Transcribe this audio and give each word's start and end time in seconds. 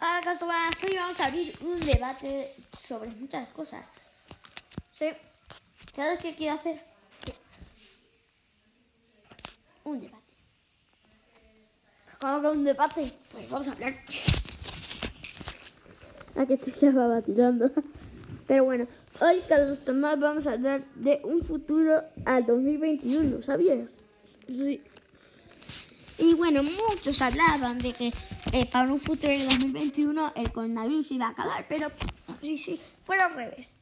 Ahora, 0.00 0.32
hoy 0.82 0.96
vamos 0.96 1.20
a 1.20 1.26
abrir 1.26 1.54
un 1.60 1.78
debate 1.78 2.50
sobre 2.88 3.10
muchas 3.16 3.46
cosas. 3.50 3.84
Sí. 4.98 5.08
¿Sabes 5.94 6.20
qué 6.20 6.34
quiero 6.34 6.54
hacer? 6.54 6.82
Un 9.84 10.00
debate. 10.00 10.24
¿Cómo 12.18 12.40
que 12.40 12.46
un 12.48 12.64
debate? 12.64 13.12
Pues 13.30 13.50
vamos 13.50 13.68
a 13.68 13.72
hablar. 13.72 13.94
A 16.36 16.46
que 16.46 16.56
te 16.56 16.70
estaba 16.70 17.06
vacilando. 17.06 17.70
Pero 18.46 18.64
bueno, 18.64 18.86
hoy, 19.20 19.42
Carlos 19.46 19.84
Tomás, 19.84 20.18
vamos 20.18 20.46
a 20.46 20.52
hablar 20.52 20.82
de 20.94 21.20
un 21.24 21.44
futuro 21.44 22.02
al 22.24 22.46
2021, 22.46 23.42
¿sabías? 23.42 24.06
Sí. 24.48 24.82
Y 26.16 26.34
bueno, 26.34 26.62
muchos 26.62 27.20
hablaban 27.20 27.78
de 27.78 27.92
que 27.92 28.12
eh, 28.52 28.66
para 28.66 28.92
un 28.92 29.00
futuro 29.00 29.32
del 29.32 29.48
2021 29.48 30.32
el 30.36 30.52
coronavirus 30.52 31.10
iba 31.12 31.26
a 31.26 31.30
acabar, 31.30 31.66
pero 31.68 31.88
sí, 32.40 32.58
sí, 32.58 32.80
fue 33.04 33.18
al 33.18 33.34
revés. 33.34 33.76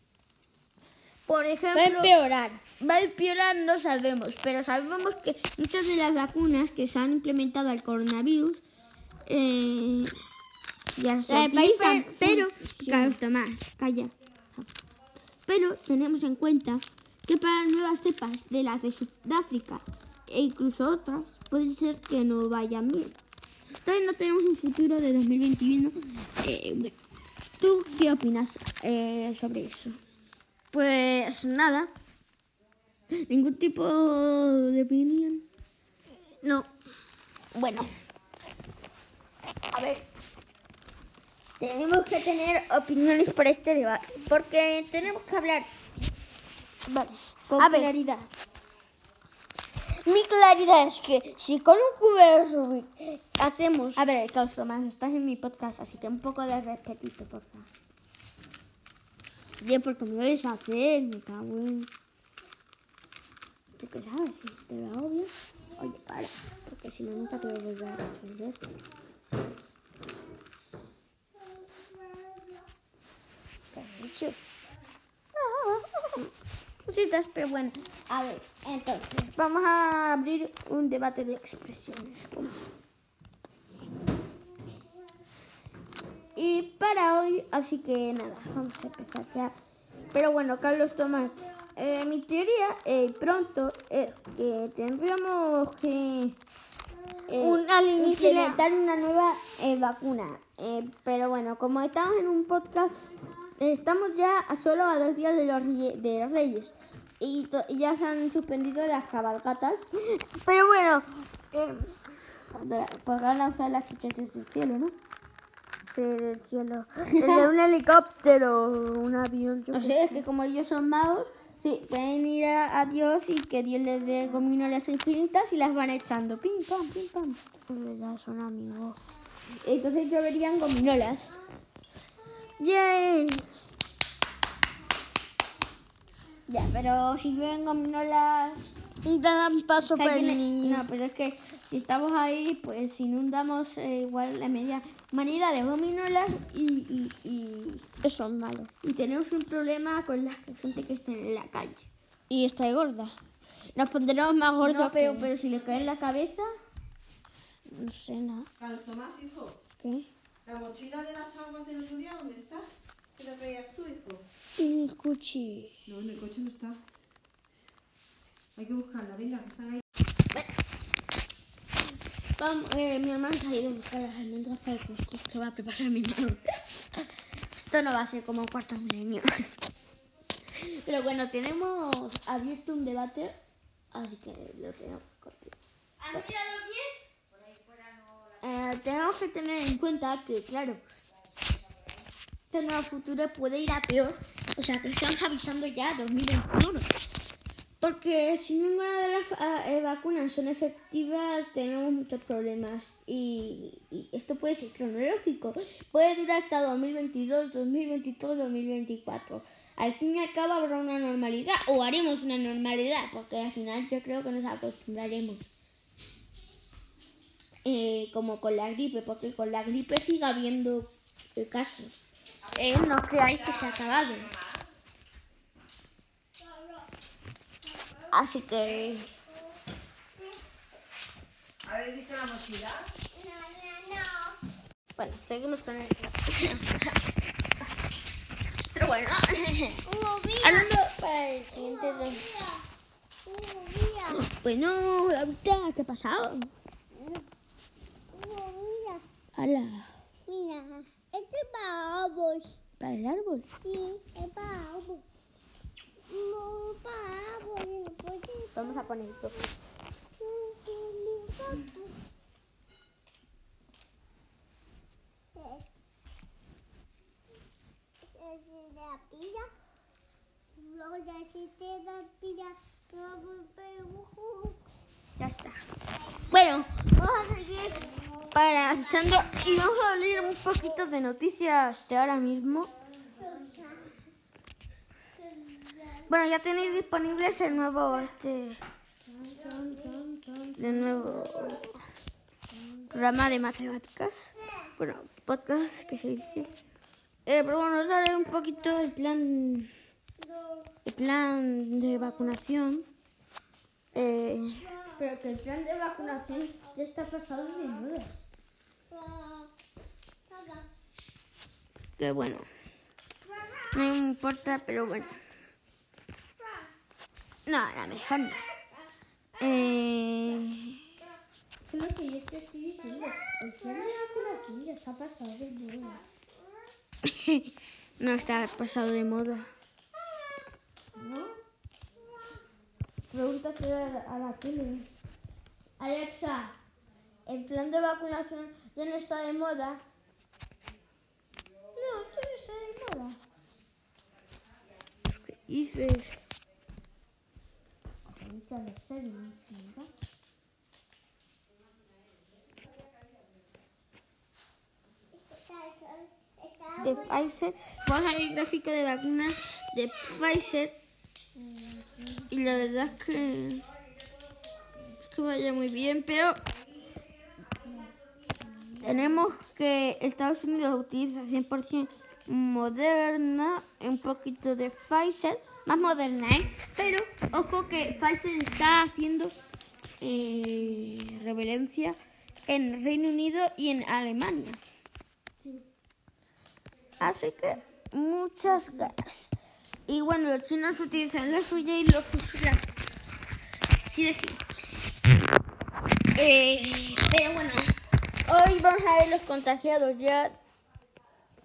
Por 1.27 1.45
ejemplo, 1.45 1.77
Va 1.77 1.83
a 1.83 1.87
empeorar. 1.89 2.51
va 2.89 2.95
a 2.95 3.01
empeorar, 3.03 3.57
no 3.57 3.79
sabemos, 3.79 4.37
pero 4.43 4.63
sabemos 4.63 5.15
que 5.17 5.37
muchas 5.59 5.87
de 5.87 5.97
las 5.97 6.15
vacunas 6.15 6.71
que 6.71 6.87
se 6.87 6.99
han 6.99 7.13
implementado 7.13 7.69
al 7.69 7.83
coronavirus 7.83 8.53
eh, 9.27 10.05
ya 10.97 11.23
se 11.23 11.35
utilizan, 11.35 12.07
pero. 12.19 12.49
Carlos 12.91 13.17
Tomás, 13.19 13.77
calla. 13.79 14.07
Pero 15.45 15.75
tenemos 15.87 16.23
en 16.23 16.35
cuenta 16.35 16.79
que 17.27 17.37
para 17.37 17.65
nuevas 17.67 18.01
cepas 18.03 18.49
de 18.49 18.63
las 18.63 18.81
de 18.81 18.93
Sudáfrica 18.93 19.79
e 20.29 20.41
incluso 20.41 20.91
otras, 20.91 21.23
puede 21.51 21.75
ser 21.75 21.97
que 22.01 22.25
no 22.25 22.49
vayan 22.49 22.89
bien. 22.89 23.13
Entonces 23.79 24.07
no 24.07 24.13
tenemos 24.13 24.43
un 24.45 24.57
futuro 24.57 25.01
de 25.01 25.13
2021. 25.13 25.91
Eh, 26.47 26.73
bueno, 26.77 26.97
¿Tú 27.61 27.85
qué 27.99 28.13
opinas 28.13 28.57
eh, 28.85 29.35
sobre 29.39 29.67
eso? 29.67 29.91
Pues 30.71 31.45
nada. 31.45 31.89
Ningún 33.29 33.55
tipo 33.55 33.85
de 33.85 34.83
opinión. 34.83 35.43
No. 36.43 36.63
Bueno. 37.55 37.85
A 39.73 39.81
ver. 39.81 40.05
Tenemos 41.59 42.05
que 42.05 42.21
tener 42.21 42.65
opiniones 42.71 43.33
para 43.35 43.51
este 43.51 43.75
debate. 43.75 44.07
Porque 44.29 44.87
tenemos 44.93 45.23
que 45.23 45.37
hablar. 45.37 45.65
Vale. 46.91 47.11
Con 47.49 47.61
A 47.61 47.69
ver. 47.69 47.95
Mi 50.09 50.25
claridad 50.25 50.87
es 50.87 51.01
que 51.01 51.35
si 51.37 51.59
con 51.61 51.75
un 51.77 51.99
cubo 51.99 52.17
de 52.17 52.45
Rubik 52.55 52.87
hacemos... 53.41 53.99
A 53.99 54.07
ver, 54.07 54.31
Caos 54.33 54.55
Tomás, 54.55 54.83
estás 54.87 55.11
en 55.11 55.27
mi 55.27 55.37
podcast, 55.37 55.81
así 55.81 55.99
que 55.99 56.09
un 56.09 56.19
poco 56.19 56.41
de 56.43 56.59
respetito, 56.63 57.27
por 57.27 57.43
favor. 57.43 57.67
Bien, 59.63 59.83
porque 59.83 60.07
me 60.07 60.13
lo 60.13 60.19
vais 60.19 60.45
a 60.47 60.53
hacer, 60.53 61.03
me 61.03 61.21
cago 61.21 61.59
en... 61.59 61.85
¿Tú 63.77 63.87
qué 63.93 63.99
sabes? 63.99 64.31
Te 64.67 64.75
lo 64.75 64.87
hago 64.97 65.09
bien. 65.11 65.27
Oye, 65.81 66.01
para, 66.07 66.27
porque 66.71 66.91
si 66.91 67.03
no 67.03 67.11
nunca 67.11 67.39
te 67.39 67.49
voy 67.49 67.59
a 67.59 67.65
volver 67.65 67.93
a 67.93 67.97
responder. 67.97 68.55
¿Qué 73.75 73.81
has 73.81 74.03
dicho? 74.03 74.33
Cositas, 76.89 77.27
pero 77.35 77.49
bueno. 77.49 77.71
A 78.09 78.23
ver, 78.23 78.41
entonces, 78.67 79.37
vamos 79.37 79.63
a 79.63 80.15
abrir 80.15 80.51
un 80.71 80.89
debate 80.89 81.23
de 81.23 81.35
expresiones. 81.35 82.17
Y 86.35 86.63
para 86.79 87.21
hoy, 87.21 87.45
así 87.51 87.81
que 87.83 88.15
nada, 88.15 88.35
vamos 88.55 88.73
a 88.83 88.87
empezar 88.87 89.27
ya. 89.35 89.53
Pero 90.15 90.33
bueno, 90.33 90.59
Carlos 90.61 90.97
Tomás, 90.97 91.31
eh, 91.77 92.07
mi 92.07 92.23
teoría 92.23 92.69
eh, 92.87 93.13
pronto 93.21 93.71
es 93.91 94.11
que 94.37 94.71
tendríamos 94.75 95.69
que 95.77 96.31
eh, 97.29 97.41
Un 97.41 97.71
alienígena. 97.71 98.31
implementar 98.47 98.73
una 98.73 98.97
nueva 98.97 99.35
eh, 99.61 99.77
vacuna. 99.79 100.25
Eh, 100.57 100.89
pero 101.05 101.29
bueno, 101.29 101.59
como 101.59 101.83
estamos 101.83 102.15
en 102.19 102.29
un 102.29 102.47
podcast, 102.47 102.95
estamos 103.61 104.15
ya 104.17 104.39
a 104.41 104.57
solo 104.57 104.85
a 104.85 104.99
dos 104.99 105.17
días 105.17 105.35
de 105.35 105.47
los 105.47 105.63
de 106.03 106.21
los 106.21 106.33
Reyes. 106.33 106.75
Y, 107.21 107.49
ya 107.71 107.97
se 107.97 108.07
han 108.07 108.31
suspendido 108.31 108.87
las 108.87 109.05
cabalgatas. 109.05 109.75
Pero 110.47 110.67
bueno, 110.67 111.03
eh, 111.53 112.87
podrán 113.05 113.39
lanzar 113.39 113.71
las 113.71 113.89
chuchas 113.89 114.13
desde 114.17 114.41
el 114.41 114.47
cielo, 114.47 114.79
¿no? 114.79 114.91
Desde 115.97 116.31
el 116.33 116.41
cielo. 116.49 116.87
Desde 117.13 117.49
un 117.49 117.59
helicóptero, 117.59 118.71
un 119.01 119.17
avión. 119.17 119.65
O 119.73 119.81
sea, 119.81 120.05
es 120.05 120.11
que 120.11 120.23
como 120.23 120.45
ellos 120.45 120.69
son 120.69 120.89
magos, 120.89 121.27
sí, 121.61 121.83
pueden 121.89 122.25
ir 122.25 122.45
a, 122.45 122.81
a 122.81 122.87
Dios 122.87 123.25
y 123.29 123.35
que 123.35 123.65
Dios 123.65 123.83
les 123.83 124.07
dé 124.07 124.29
gominolas 124.29 124.89
infinitas 124.89 125.53
y 125.53 125.57
las 125.57 125.75
van 125.75 125.91
echando. 125.91 126.37
Pim, 126.37 126.53
pam, 126.69 126.89
pim, 126.89 127.09
pam. 127.09 127.35
Es 127.69 127.85
verdad, 127.85 128.17
son 128.17 128.41
amigos. 128.41 128.95
Entonces 129.67 130.09
lloverían 130.09 130.61
gominolas. 130.61 131.31
Bien. 132.59 133.27
Ya, 136.49 136.67
pero 136.73 137.17
si 137.19 137.33
llueven 137.33 137.65
gominolas... 137.65 138.53
Dan 139.05 139.63
paso 139.63 139.97
para 139.97 140.17
el 140.17 140.27
niño. 140.27 140.77
No, 140.77 140.85
pero 140.89 141.05
es 141.05 141.13
que 141.13 141.39
si 141.71 141.77
estamos 141.77 142.11
ahí, 142.13 142.61
pues 142.65 142.99
inundamos 143.01 143.79
eh, 143.79 144.07
igual 144.09 144.41
la 144.41 144.49
media 144.49 144.83
manera 145.13 145.53
de 145.53 145.63
gominolas 145.63 146.29
y, 146.55 146.65
y, 146.65 147.09
y, 147.23 147.81
Eso 148.03 148.25
es 148.27 148.33
malo. 148.33 148.65
y 148.83 148.93
tenemos 148.95 149.31
un 149.33 149.43
problema 149.43 150.05
con 150.05 150.25
la 150.25 150.33
gente 150.61 150.83
que 150.83 150.95
está 150.95 151.13
en 151.13 151.35
la 151.35 151.47
calle. 151.47 151.77
Y 152.29 152.45
está 152.45 152.71
gorda. 152.73 153.09
Nos 153.77 153.89
pondremos 153.89 154.35
más 154.35 154.53
gordos. 154.53 154.79
No, 154.87 154.91
pero, 154.93 155.13
que- 155.13 155.19
pero 155.21 155.39
si 155.39 155.49
le 155.51 155.63
cae 155.63 155.79
en 155.81 155.87
la 155.87 155.97
cabeza... 155.97 156.43
No 157.71 157.93
sé 157.93 158.15
nada. 158.17 158.43
Carlos 158.59 158.85
Tomás, 158.85 159.15
hijo, 159.23 159.47
¿Qué? 159.81 160.05
¿La 160.49 160.59
mochila 160.59 161.03
de 161.03 161.13
las 161.13 161.37
aguas 161.37 161.67
del 161.67 161.83
otro 161.83 161.97
día 161.99 162.17
dónde 162.19 162.35
está? 162.35 162.57
¿Qué 163.17 163.25
la 163.25 163.37
traías 163.37 163.77
tú, 163.77 163.85
hijo? 163.87 164.23
El 164.59 164.97
coche. 164.97 165.71
No, 165.89 165.99
en 165.99 166.11
el 166.11 166.19
coche 166.19 166.41
no 166.41 166.49
está. 166.49 166.75
Hay 168.57 168.67
que 168.67 168.73
buscarla, 168.73 169.17
venga, 169.17 169.41
que 169.41 169.49
están 169.49 169.75
ahí. 169.75 169.81
Vamos, 172.39 172.71
eh, 172.77 172.99
mi 172.99 173.11
hermano 173.11 173.37
se 173.39 173.47
ha 173.47 173.55
ido 173.57 173.71
a 173.71 173.73
buscar 173.75 174.01
las 174.01 174.17
almendras 174.17 174.59
para 174.61 174.73
el 174.73 174.87
couscous 174.87 175.23
que 175.23 175.39
va 175.39 175.49
a 175.49 175.55
preparar 175.55 175.91
mi 175.91 176.03
hermano. 176.03 176.37
Esto 177.57 177.83
no 177.83 177.93
va 177.93 178.01
a 178.01 178.07
ser 178.07 178.25
como 178.25 178.47
cuarto 178.47 178.77
milenio. 178.77 179.23
Pero 180.87 181.03
bueno, 181.03 181.29
tenemos 181.31 181.95
abierto 182.27 182.73
un 182.73 182.85
debate, 182.85 183.31
así 183.93 184.17
que 184.17 184.31
lo 184.59 184.73
tenemos 184.73 185.03
que. 185.23 185.51
¿Has 185.99 186.13
mirado 186.15 186.59
bien? 186.71 186.98
Eh, 188.43 188.79
tenemos 188.85 189.17
que 189.17 189.29
tener 189.29 189.59
en 189.67 189.79
cuenta 189.79 190.23
que, 190.27 190.43
claro, 190.43 190.77
este 192.45 192.63
nuevo 192.63 192.83
futuro 192.83 193.31
puede 193.33 193.61
ir 193.61 193.71
a 193.71 193.81
peor. 193.83 194.15
O 194.57 194.63
sea, 194.63 194.81
que 194.81 194.89
estamos 194.89 195.23
avisando 195.23 195.67
ya 195.67 195.95
2021. 195.95 196.81
Porque 197.81 198.37
si 198.37 198.55
ninguna 198.55 198.91
de 198.91 199.09
las 199.09 199.41
ah, 199.41 199.65
eh, 199.69 199.83
vacunas 199.83 200.33
son 200.33 200.49
efectivas, 200.49 201.47
tenemos 201.53 201.93
muchos 201.93 202.23
problemas. 202.25 202.91
Y, 203.07 203.81
y 203.91 204.09
esto 204.13 204.35
puede 204.37 204.55
ser 204.55 204.71
cronológico. 204.71 205.53
Puede 205.93 206.17
durar 206.17 206.43
hasta 206.43 206.63
2022, 206.63 207.53
2023, 207.53 208.39
2024. 208.39 209.45
Al 209.77 209.95
fin 209.95 210.17
y 210.17 210.19
al 210.19 210.33
cabo 210.33 210.55
habrá 210.55 210.79
una 210.79 210.99
normalidad. 210.99 211.55
O 211.69 211.83
haremos 211.83 212.23
una 212.23 212.39
normalidad. 212.39 213.05
Porque 213.13 213.37
al 213.39 213.53
final 213.53 213.89
yo 213.91 214.03
creo 214.03 214.23
que 214.23 214.31
nos 214.31 214.45
acostumbraremos 214.45 215.37
eh, 217.65 218.11
como 218.13 218.41
con 218.41 218.57
la 218.57 218.71
gripe, 218.71 219.03
porque 219.03 219.35
con 219.35 219.53
la 219.53 219.63
gripe 219.63 220.01
sigue 220.01 220.25
habiendo 220.25 220.91
eh, 221.37 221.49
casos. 221.49 222.03
Eh, 222.59 222.77
no 222.77 222.97
creáis 223.03 223.41
que 223.41 223.53
se 223.53 223.67
ha 223.67 223.69
acabado. 223.69 224.15
Así 228.11 228.41
que 228.41 228.97
¿Habéis 231.71 231.97
visto 231.97 232.17
la 232.17 232.25
mochila? 232.25 232.71
bueno, 234.97 235.15
seguimos 235.15 235.63
con 235.63 235.77
el 235.77 235.87
Pero 238.75 238.87
bueno, 238.87 239.11
hablando 240.45 240.77
para 241.01 241.31
el 241.31 241.45
siguiente 241.45 241.87
Bueno, 244.43 245.09
la 245.11 245.27
mitad, 245.27 245.59
¿qué 245.77 245.83
ha 245.83 245.85
pasado? 245.85 246.39
Ala, 249.39 249.63
Mira, 250.27 250.81
este 251.13 251.37
es 251.37 251.49
para 251.53 252.05
árbol. 252.07 252.43
para 252.77 252.93
el 252.93 253.07
árbol. 253.07 253.45
Sí, 253.63 253.97
es 254.17 254.31
para 254.31 254.63
árbol. 254.75 255.01
No, 256.11 256.75
para 256.83 257.37
árbol. 257.37 257.95
Vamos 258.57 258.77
a 258.77 258.83
poner 258.83 259.09
esto. 259.09 259.31
ser. 259.31 259.47
la 268.75 268.99
pilla. 269.09 269.45
Luego 270.57 270.97
ya 271.07 271.19
si 271.33 271.47
te 271.61 271.85
la 271.85 272.03
pilla, 272.21 272.53
luego 272.93 273.47
vemos. 273.57 274.09
Ya 275.21 275.27
está. 275.29 275.53
Bueno, 276.29 276.65
vamos 276.97 277.31
a 277.31 277.37
seguir 277.37 277.73
y 278.71 279.57
vamos 279.57 279.77
a 279.91 279.97
leer 279.97 280.21
un 280.21 280.35
poquito 280.35 280.85
de 280.85 281.01
noticias 281.01 281.89
de 281.89 281.97
ahora 281.97 282.17
mismo. 282.17 282.69
Bueno, 286.11 286.29
ya 286.29 286.39
tenéis 286.39 286.75
disponibles 286.75 287.41
el 287.41 287.57
nuevo 287.57 287.99
este 287.99 288.59
el 290.59 290.81
nuevo 290.83 291.25
programa 292.91 293.31
de 293.31 293.39
matemáticas. 293.39 294.33
Bueno, 294.77 294.97
podcast 295.25 295.89
que 295.89 295.97
se 295.97 296.09
dice. 296.09 296.41
Eh, 297.25 297.43
pero 297.45 297.57
bueno, 297.57 297.81
os 297.81 297.91
haré 297.91 298.15
un 298.15 298.25
poquito 298.25 298.79
el 298.81 298.93
plan 298.93 299.67
el 300.85 300.93
plan 300.93 301.81
de 301.81 301.97
vacunación. 301.97 302.85
Eh, 303.95 304.61
pero 304.99 305.19
que 305.23 305.31
el 305.31 305.39
plan 305.39 305.65
de 305.65 305.79
vacunación 305.79 306.43
ya 306.77 306.83
está 306.83 307.05
pasado 307.07 307.47
de 307.47 307.65
moda. 307.65 308.28
Que 311.99 312.13
bueno, 312.13 312.39
no 313.75 313.81
me 313.81 313.97
importa, 313.97 314.61
pero 314.65 314.87
bueno. 314.87 315.05
No, 317.47 317.59
a 317.59 317.83
lo 317.83 317.95
mejor 317.95 318.21
no. 318.21 318.31
Eh, 319.41 320.81
es 321.73 321.83
lo 321.83 321.89
que 321.89 322.11
yo 322.11 322.25
te 322.25 322.39
estoy 322.39 322.61
diciendo. 322.67 323.07
El 323.41 323.53
plan 323.55 323.75
de 323.75 323.81
vacunación 323.81 324.65
ya 324.65 324.73
está 324.75 324.93
pasado 324.97 325.39
de 325.39 325.51
moda. 325.51 326.01
no 327.99 328.11
está 328.13 328.47
pasado 328.57 328.91
de 328.93 329.05
moda. 329.05 329.47
¿No? 331.03 331.27
Pregúntate 333.11 333.73
a 333.73 333.89
la, 333.89 334.01
a 334.03 334.19
la 334.19 334.33
tele. 334.35 334.87
Alexa, 335.81 336.53
¿el 337.27 337.45
plan 337.45 337.73
de 337.73 337.81
vacunación 337.81 338.47
ya 338.79 338.85
no 338.85 338.95
está 338.95 339.21
de 339.23 339.33
moda? 339.33 339.81
No, 341.51 341.93
ya 342.15 342.21
no 342.23 342.35
está 342.39 342.53
de 342.63 342.71
moda. 342.97 343.11
¿Qué 345.27 345.35
dices? 345.49 346.05
Ahorita 348.07 348.59
no 348.59 349.19
de 356.85 356.95
Pfizer. 356.95 357.55
Vamos 357.89 358.07
a 358.07 358.13
ver 358.13 358.21
el 358.21 358.35
gráfico 358.37 358.71
de 358.71 358.85
vacunas 358.85 359.63
de 359.75 359.89
Pfizer. 359.89 360.81
Y 362.31 362.45
la 362.45 362.57
verdad 362.57 362.87
es 362.87 363.05
que, 363.05 363.49
es 363.49 363.63
que 365.17 365.23
vaya 365.23 365.53
muy 365.53 365.69
bien, 365.69 366.05
pero 366.07 366.33
tenemos 368.89 369.35
que 369.55 369.99
Estados 370.01 370.43
Unidos 370.45 370.81
utiliza 370.81 371.21
100% 371.21 371.89
Moderna, 372.29 373.63
un 373.81 373.99
poquito 373.99 374.57
de 374.57 374.71
Pfizer, 374.71 375.39
más 375.67 375.77
Moderna, 375.77 376.27
¿eh? 376.31 376.51
Pero 376.75 376.99
ojo 377.35 377.69
que 377.69 377.99
Pfizer 378.01 378.43
está 378.43 378.85
haciendo 378.85 379.31
eh, 380.01 381.21
reverencia 381.23 381.95
en 382.47 382.83
Reino 382.83 383.11
Unido 383.11 383.53
y 383.59 383.69
en 383.69 383.87
Alemania. 383.91 384.53
Así 386.99 387.35
que 387.39 387.59
muchas 387.93 388.75
ganas. 388.75 389.29
Y 389.87 390.01
bueno, 390.01 390.31
los 390.31 390.49
chinos 390.49 390.81
utilizan 390.81 391.31
la 391.31 391.43
suya 391.43 391.79
y 391.79 391.85
los 391.85 392.11
rusos 392.11 392.41
Así 393.85 394.05
decimos. 394.05 394.39
Eh, 396.17 396.95
pero 397.11 397.35
bueno, 397.35 397.53
hoy 398.29 398.59
vamos 398.61 398.83
a 398.87 398.99
ver 398.99 399.09
los 399.11 399.23
contagiados 399.23 399.97
ya. 399.99 400.31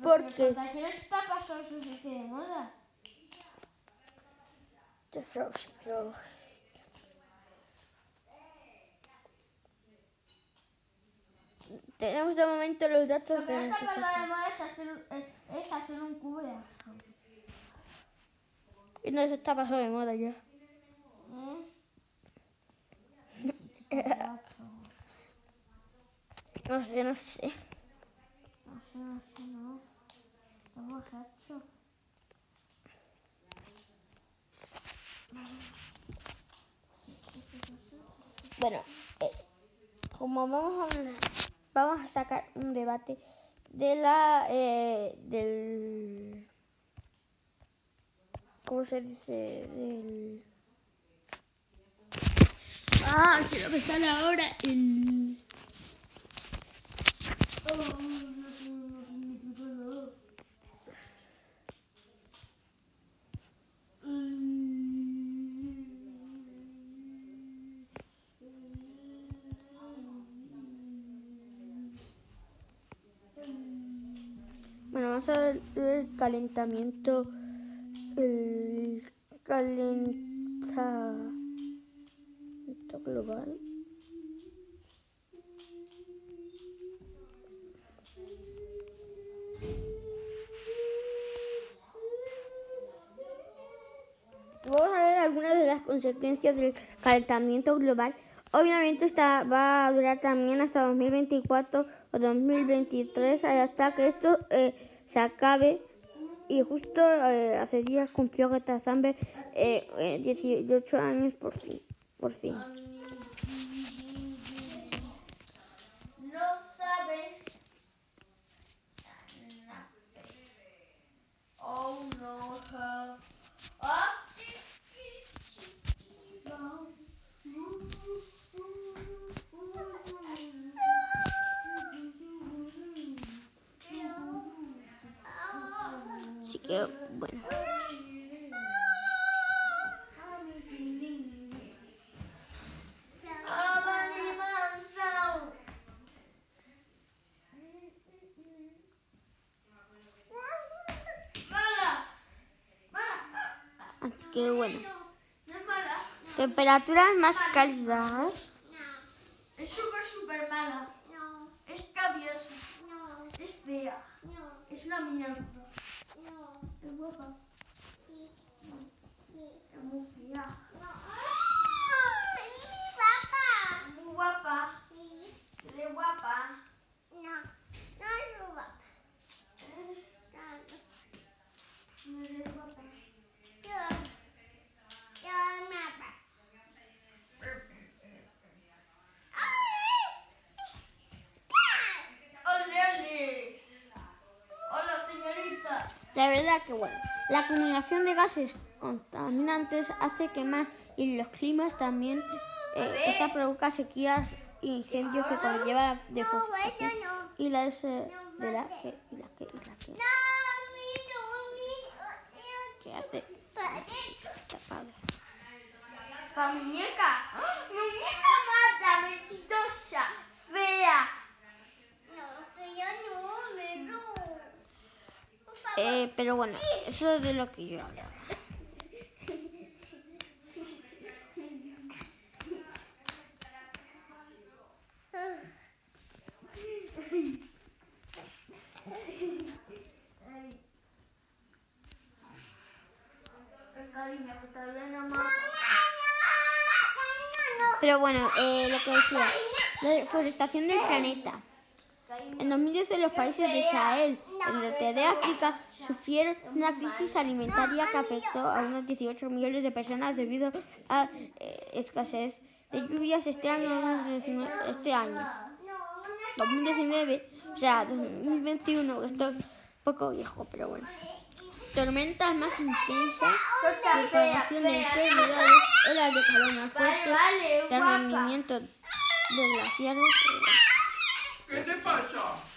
Porque. 0.01 0.23
Los 0.23 0.55
contagiados 0.55 0.93
está 0.93 1.17
pasando 1.27 1.83
su 1.83 2.09
de 2.09 2.19
moda. 2.19 2.71
Sí, 5.11 5.39
pero. 5.83 6.13
Tenemos 11.97 12.35
de 12.35 12.45
momento 12.45 12.87
los 12.89 13.07
datos 13.07 13.39
Lo 13.39 13.45
que 13.45 13.53
de 13.53 13.69
pasando 13.69 14.21
de 14.21 14.27
moda 14.27 14.47
es 14.47 14.61
hacer, 14.61 15.05
es, 15.11 15.25
es 15.57 15.71
hacer 15.71 16.01
un 16.01 16.15
cubo 16.15 16.41
de 16.41 16.51
ajo. 16.51 16.63
Y 19.03 19.11
no 19.11 19.21
se 19.21 19.33
está 19.35 19.55
pasando 19.55 19.77
de 19.77 19.89
moda 19.89 20.13
ya. 20.15 20.33
¿Eh? 23.89 24.39
No 26.69 26.83
sé, 26.85 27.03
no 27.03 27.15
sé. 27.15 27.51
No 28.65 28.81
sé, 28.91 28.97
no 28.99 29.19
sé, 29.19 29.43
no. 29.47 29.79
Está 30.65 30.81
borracho. 30.81 31.61
Bueno, 38.59 38.81
eh, 39.19 39.31
como 40.17 40.47
vamos 40.47 40.79
a 40.93 40.97
hablar- 40.97 41.13
vamos 41.73 42.01
a 42.05 42.07
sacar 42.07 42.45
un 42.55 42.73
debate 42.73 43.17
de 43.69 43.95
la 43.95 44.47
eh, 44.49 45.15
del 45.23 46.47
¿cómo 48.65 48.85
se 48.85 49.01
dice? 49.01 49.67
del 49.73 50.43
ah 53.05 53.41
quiero 53.49 53.69
que 53.69 53.81
sale 53.81 54.07
ahora 54.07 54.43
el 54.63 55.37
Bueno, 74.91 75.09
vamos 75.09 75.29
a 75.29 75.39
ver 75.39 75.61
el 75.75 76.15
calentamiento. 76.15 77.31
Consecuencias 95.93 96.55
del 96.55 96.73
calentamiento 97.01 97.75
global. 97.75 98.15
Obviamente 98.51 99.05
esta 99.05 99.43
va 99.43 99.85
a 99.87 99.91
durar 99.91 100.19
también 100.19 100.59
hasta 100.61 100.83
2024 100.87 101.85
o 102.11 102.19
2023 102.19 103.43
hasta 103.45 103.91
que 103.93 104.07
esto 104.07 104.39
eh, 104.49 104.73
se 105.07 105.19
acabe. 105.19 105.81
Y 106.49 106.61
justo 106.61 107.01
eh, 107.01 107.57
hace 107.57 107.83
días 107.83 108.09
cumplió 108.09 108.49
Greta 108.49 108.79
Thunberg 108.79 109.15
eh, 109.53 109.87
eh, 109.97 110.19
18 110.23 110.97
años 110.97 111.33
por 111.33 111.53
fin. 111.57 111.81
Por 112.19 112.31
fin. 112.31 112.55
No 116.19 116.47
sabe. 116.77 117.19
Oh 121.59 122.03
no, 122.19 122.55
her. 122.71 123.17
Ah, 123.81 124.23
Así 136.53 136.59
que 136.73 136.87
bueno. 137.11 137.43
Así 154.01 154.23
que 154.33 154.51
bueno. 154.51 154.79
Temperaturas 156.35 157.15
más 157.19 157.35
cálidas. 157.53 158.59
Es 159.57 159.69
súper, 159.69 160.03
súper 160.05 160.49
mala. 160.49 160.87
Es 161.67 161.83
cabiosa. 161.93 162.55
Es 163.39 163.51
fea. 163.63 164.03
Es 164.71 164.85
una 164.87 164.99
mierda. 165.01 165.45
No. 166.83 166.91
Es 166.91 166.97
guapa. 166.97 167.37
Sí. 168.05 168.31
Sí. 169.31 169.61
Es 169.73 169.83
muy 169.83 170.05
fea. 170.05 170.45
No. 170.73 170.89
Mi 172.35 172.49
papá. 172.99 173.47
Muy 173.95 174.13
guapa. 174.13 174.81
Sí. 174.89 175.05
Se 175.61 175.71
ve 175.71 175.85
guapa. 175.93 176.35
No. 177.11 177.19
No 177.19 178.05
es 178.05 178.39
guapa. 178.39 178.65
No, 179.61 180.41
no. 180.59 182.19
No 182.19 182.23
es 182.23 182.53
guapa. 182.53 182.81
Yo. 183.63 183.79
Yo 185.23 185.35
me 185.69 185.77
apa. 185.77 186.09
¡Ole, 192.45 192.79
ole! 192.99 193.61
¡Hola, 194.69 194.95
señorita! 195.07 195.87
La 196.23 196.29
verdad 196.29 196.61
que 196.65 196.71
bueno, 196.71 196.95
la 197.27 197.39
acumulación 197.39 198.05
de 198.05 198.13
gases 198.13 198.55
contaminantes 198.79 199.91
hace 199.99 200.29
quemar 200.29 200.67
y 200.95 201.17
los 201.17 201.27
climas 201.27 201.77
también 201.77 202.23
eh, 202.77 202.95
esta 203.07 203.33
provoca 203.33 203.69
sequías 203.71 204.31
e 204.61 204.67
incendios 204.67 205.27
que 205.27 205.35
conlleva 205.35 205.81
la 205.95 206.01
deforestación 206.07 206.91
y 207.37 207.49
la 207.49 207.65
des- 207.65 207.81
de 207.81 208.51
la 208.53 208.65
que 208.69 208.97
y 209.11 209.15
la 209.17 209.27
que 209.37 209.43
y 209.43 209.57
la 209.57 209.75
que, 212.83 212.93
hace. 212.95 213.23
¡Pa 216.35 216.51
muñeca! 216.53 217.09
¡Ah! 217.33 217.65
¡Muñeca 217.69 218.33
mata, 218.49 218.91
mentirosa, 219.09 220.03
fea! 220.51 220.99
No, 222.15 222.25
que 222.55 222.65
yo 222.75 222.89
no, 223.05 223.17
miro. 223.55 223.99
Por 225.45 225.57
favor. 225.57 225.62
Eh, 225.77 226.11
pero 226.15 226.35
bueno, 226.35 226.57
eso 226.87 227.13
es 227.13 227.21
de 227.23 227.33
lo 227.33 227.51
que 227.51 227.67
yo 227.67 227.81
hablaba. 227.81 228.09
Pero 247.81 247.99
bueno, 247.99 248.29
eh, 248.39 248.69
lo 248.69 248.77
que 248.79 248.91
decía, 248.91 249.25
la 249.81 249.89
deforestación 249.89 250.67
del 250.67 250.79
planeta. 250.79 251.41
En 252.39 252.49
2010 252.49 252.99
los 252.99 253.11
países 253.11 253.51
de 253.51 253.61
Sahel, 253.63 254.19
el 254.49 254.61
norte 254.61 254.93
de 254.93 255.03
África, 255.05 255.59
sufrieron 255.87 256.35
una 256.55 256.75
crisis 256.75 257.15
alimentaria 257.15 257.87
que 257.91 257.97
afectó 257.97 258.39
a 258.39 258.61
unos 258.61 258.85
18 258.85 259.29
millones 259.29 259.63
de 259.63 259.71
personas 259.71 260.15
debido 260.15 260.51
a 260.89 261.09
eh, 261.39 261.69
escasez 261.73 262.39
de 262.71 262.81
lluvias 262.81 263.25
este 263.27 263.49
año. 263.49 264.05
Este 264.67 264.93
año. 264.93 265.25
2019, 266.37 267.29
o 267.53 267.57
sea, 267.57 267.85
2021, 267.85 269.03
esto 269.03 269.29
es 269.29 269.45
poco 269.83 270.11
viejo, 270.11 270.47
pero 270.49 270.69
bueno. 270.69 270.87
Tormentas 271.75 272.35
más 272.35 272.51
intensas, 272.59 273.33
propagación 273.61 274.63
de 274.63 274.77
enfermedades, 274.81 275.51
olas 275.89 276.13
de 276.13 276.21
calor 276.21 276.53
más 276.53 276.73
fuertes, 276.73 277.69
derretimiento 277.69 278.59
de 278.59 279.53
glaciares. 279.55 280.03
¿Qué 281.47 281.61
te 281.61 281.73
pasa? 281.77 282.52